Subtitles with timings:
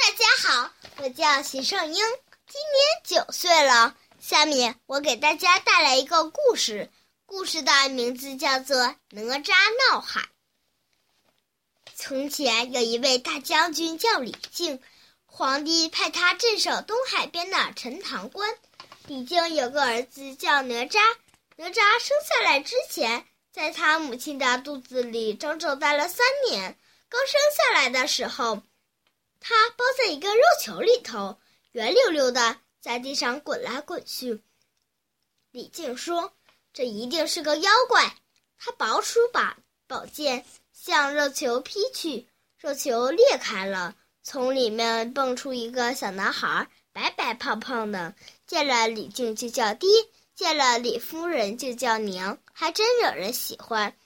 [0.00, 3.94] 大家好，我叫徐胜英，今年九岁了。
[4.18, 6.90] 下面我给大家带来一个故事，
[7.26, 8.78] 故事的名字叫做
[9.10, 9.52] 《哪吒
[9.90, 10.22] 闹海》。
[11.94, 14.80] 从前有一位大将军叫李靖，
[15.26, 18.56] 皇帝派他镇守东海边的陈塘关。
[19.06, 20.98] 李靖有个儿子叫哪吒，
[21.56, 26.78] 哪吒生下来之前，在他母亲的肚子里整整待了三年。
[27.10, 28.62] 刚生下来的时候，
[29.40, 31.38] 他包在一个肉球里头，
[31.72, 34.42] 圆溜溜的，在地上滚来滚去。
[35.50, 36.32] 李靖说
[36.72, 38.16] ：“这一定是个妖怪。”
[38.62, 48.14] 他拔出把宝剑，向肉球劈去，肉球裂开了，从里面蹦出一个小男孩，白白胖胖的，
[48.46, 49.88] 见了李靖就叫爹，
[50.34, 53.96] 见了李夫人就叫娘，还真惹人喜欢。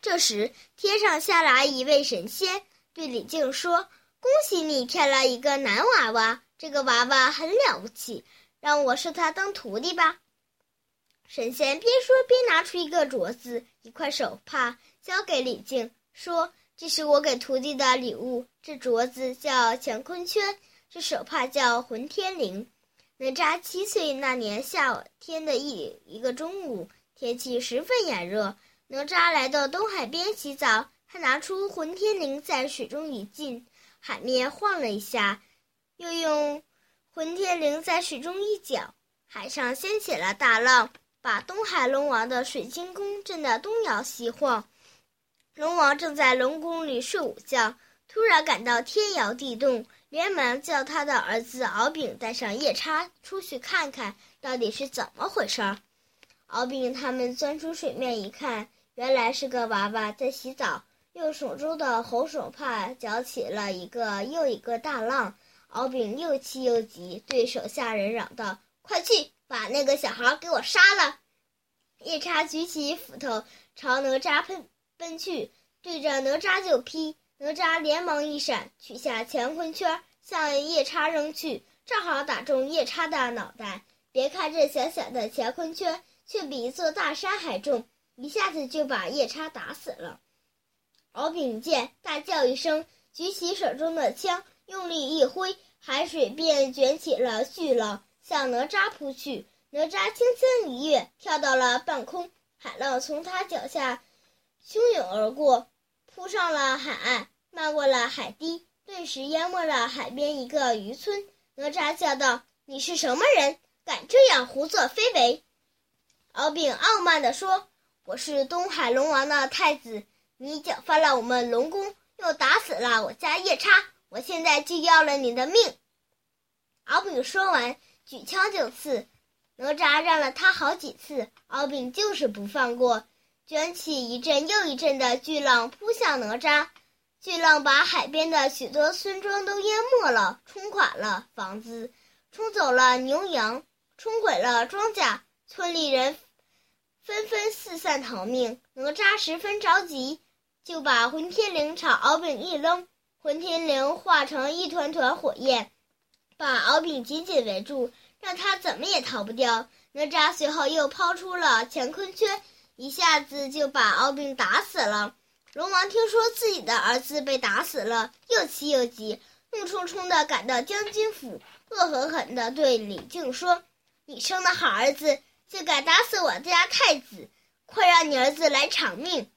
[0.00, 2.62] 这时，天上下来一位神仙，
[2.94, 3.86] 对李靖说。
[4.20, 8.24] 恭喜你添了一个男娃娃，这个娃娃很了不起，
[8.60, 10.18] 让我收他当徒弟吧。
[11.28, 18.46] 神仙边说边拿出一个镯子、一块手帕，交给李靖，说：“这是我给徒弟的礼物。
[18.62, 20.56] 这镯子叫乾坤圈，
[20.88, 22.66] 这手帕叫混天绫。”
[23.18, 28.56] 哪吒七岁那年夏天的一一个中午，天气十分炎热，
[28.88, 33.66] 哪吒来到东海边洗澡，他拿出混天绫在水中一浸。
[34.08, 35.42] 海面晃了一下，
[35.96, 36.62] 又用
[37.10, 38.94] 混天绫在水中一搅，
[39.26, 44.68] 海上掀起了大浪，把东海龙王的水晶宫震得东摇西晃。
[45.56, 47.74] 龙王正在龙宫里睡午觉，
[48.06, 55.78] 突然感到天摇地动，连忙叫他的儿子敖丙带上夜叉出去看看到底是怎么回事儿。
[56.46, 60.84] 敖丙他们钻出水面一看，原来是个娃娃在洗澡。
[61.16, 71.18] 用手中的红手帕搅起了一个又一个大浪，敖丙又气又急，对手下人嚷道：“快去把那个小孩给我杀了！”
[72.04, 73.44] 夜叉举起斧头
[73.74, 74.68] 朝哪吒奔
[74.98, 77.16] 奔去，对着哪吒就劈。
[77.38, 83.86] 哪吒连忙一闪，取下乾坤圈向夜叉扔去，正好打中夜叉的脑袋。
[84.12, 90.20] 别看这小小的乾坤圈，却比一座大山还重，一下子就把夜叉打死了。
[91.16, 92.84] 敖丙见，大叫一声，
[93.14, 99.46] 举起手中的枪，用力一挥，海水便卷起了巨浪，向哪吒扑去。
[99.70, 104.02] 哪吒轻轻一跃，跳到了半空，海浪从他脚下
[104.62, 105.70] 汹涌而过，
[106.04, 111.26] 扑上了海岸，漫过了海堤，顿时淹没了海边一个渔村。
[111.54, 113.58] 哪吒叫道：“你是什么人？
[113.86, 115.42] 敢这样胡作非为？”
[116.32, 117.68] 敖丙傲慢地说
[118.04, 120.02] ：“我是东海龙王的太子。”
[120.38, 123.70] 你搅翻了我们龙宫，又打死了我家夜叉，
[124.10, 125.78] 我现在就要了你的命！
[126.84, 129.08] 敖丙说完，举枪就刺。
[129.56, 133.08] 哪吒让了他好几次，敖丙就是不放过，
[133.46, 136.68] 卷起一阵又一阵的巨浪扑向哪吒。
[137.18, 141.90] 巨浪把海边的许多村庄都淹没了，冲垮了房子，
[142.30, 143.62] 冲走了牛羊，
[143.96, 146.18] 冲毁了庄稼，村里人
[147.02, 148.60] 纷纷四散逃命。
[148.74, 150.20] 哪吒十分着急。
[150.66, 152.88] 就把混天绫朝敖丙一扔，
[153.22, 155.70] 混天绫化成一团团火焰，
[156.36, 159.68] 把敖丙紧紧围住，让他怎么也逃不掉。
[159.92, 162.42] 哪吒随后又抛出了乾坤圈，
[162.74, 165.14] 一下子就把敖丙打死了。
[165.52, 169.20] 龙王听说自己的儿子被打死了，又气又急，
[169.52, 171.40] 怒冲冲地赶到将军府，
[171.70, 173.62] 恶狠狠地对李靖说
[174.04, 177.30] ：“你生的好儿子，竟敢打死我家太子，
[177.66, 179.30] 快让你儿子来偿命！”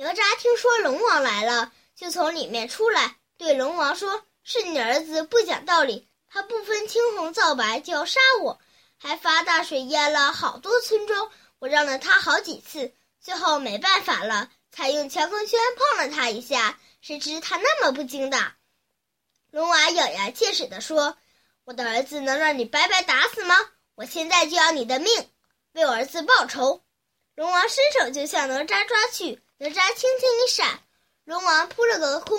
[0.00, 8.60] 哪吒听说龙王来了，就从里面出来，对龙王说：“是你儿子不讲道理，他不分青红皂白就要杀我，
[8.96, 11.28] 还发大水淹了好多村庄。
[11.58, 16.78] 我让了他好几次，最后没办法了，才用乾坤圈碰了他一下。
[17.00, 18.56] 谁知他那么不经打。”
[19.50, 21.18] 龙王咬牙切齿地说
[21.66, 23.56] ：“我的儿子能让你白白打死吗？
[23.96, 25.28] 我现在就要你的命，
[25.72, 26.84] 为我儿子报仇！”
[27.34, 29.42] 龙王伸手就向哪吒抓去。
[29.60, 30.78] 哪吒轻轻一闪，
[31.24, 32.38] 龙王扑了个空。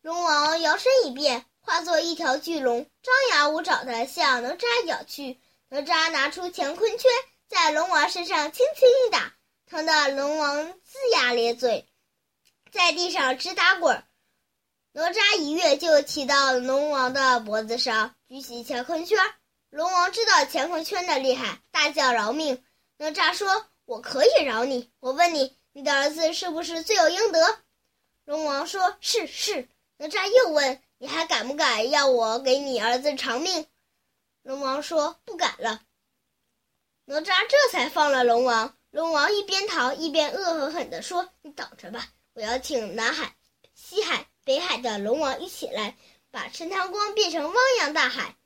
[0.00, 5.38] 龙王摇身一变，化作一条巨龙，张牙舞爪的向哪吒咬去。
[5.68, 7.10] 哪吒拿出乾坤圈，
[7.48, 9.34] 在龙王身上轻轻一打，
[9.66, 10.72] 疼得龙王龇
[11.12, 11.86] 牙咧嘴，
[12.72, 14.02] 在地上直打滚。
[14.92, 19.18] 哪吒一跃就骑到龙王的脖子上，举起乾坤圈。
[19.68, 22.64] 龙王知道乾坤圈的厉害，大叫饶命。
[22.96, 27.58] 哪吒说：“我可以饶你，我问你。”你的儿子是不是罪有应得？
[28.24, 29.68] 龙王说：“是是。”
[29.98, 33.66] 哪吒又问：“你还敢不敢要我给你儿子偿命？”
[34.42, 35.82] 龙王说：“不敢了。”
[37.06, 38.76] 哪吒这才放了龙王。
[38.92, 43.34] 龙王一边逃一边恶狠狠地说：“你等着吧，我要请南海、
[43.74, 45.96] 西海、北海的龙王一起来，
[46.30, 48.36] 把陈塘关变成汪洋大海。”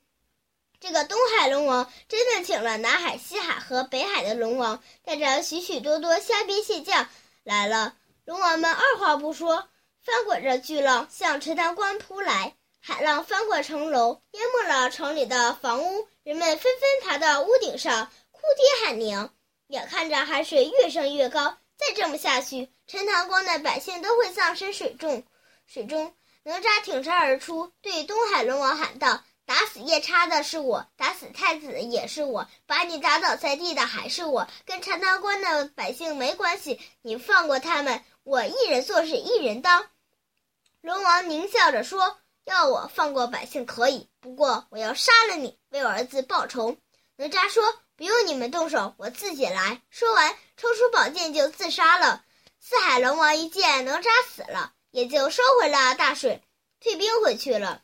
[0.79, 7.09] 这个东海龙王真的请了南海、西海和北海的龙王，带着许许多多虾兵蟹将
[7.43, 7.95] 来了。
[8.23, 9.67] 龙王们二话不说，
[10.01, 18.09] 翻滚着巨浪向陈塘关扑来，海浪翻过城楼，淹没了城里的房屋，人们纷纷爬到屋顶上。
[18.31, 19.33] 哭爹喊娘，
[19.67, 25.23] 眼看着海水越升越高，再这么下去，陈塘关的百姓都会葬身水中。
[25.67, 36.79] 水中，哪吒挺身而出，对东海龙王喊道：“打死夜叉的是我，打死太子也是我，把你打倒在地的还是我，跟陈塘关的百姓没关系。
[37.01, 39.87] 你放过他们，我一人做事一人当。”
[40.81, 46.77] 龙王狞笑着说：“要我放过百姓可以，不过我要杀了你，为我儿子报仇。”
[47.17, 47.63] 哪吒说。
[47.95, 49.81] 不用你们动手，我自己来。
[49.89, 52.23] 说完，抽出宝剑就自杀了。
[52.61, 56.41] 四海龙王一见哪吒死了，也就收回了大水，
[56.79, 57.81] 退兵回去了。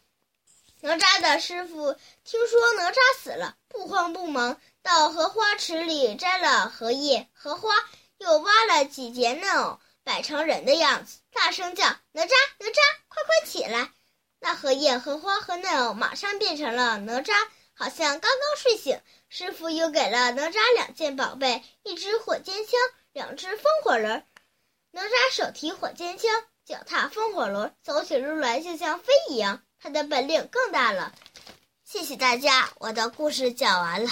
[0.82, 7.74] 哪吒的师傅听说哪吒死了，不慌不忙到荷花池里摘了荷叶、荷花，
[8.18, 13.92] 又挖了几节嫩藕，摆成人的样子，大声叫：“哪吒，哪吒，快快起来！”
[14.40, 17.34] 那荷叶、荷花和嫩藕马上变成了哪吒。
[17.78, 22.80] 好像刚刚睡醒，师傅又给了哪吒两件宝贝：一支火箭枪，
[23.12, 24.26] 两只风火轮。
[24.92, 29.62] 哪吒手提火箭枪，脚踏风火轮，走起路来就像飞一样。
[29.80, 31.14] 他的本领更大了。
[31.84, 34.10] 谢谢大家，我的故事讲完了。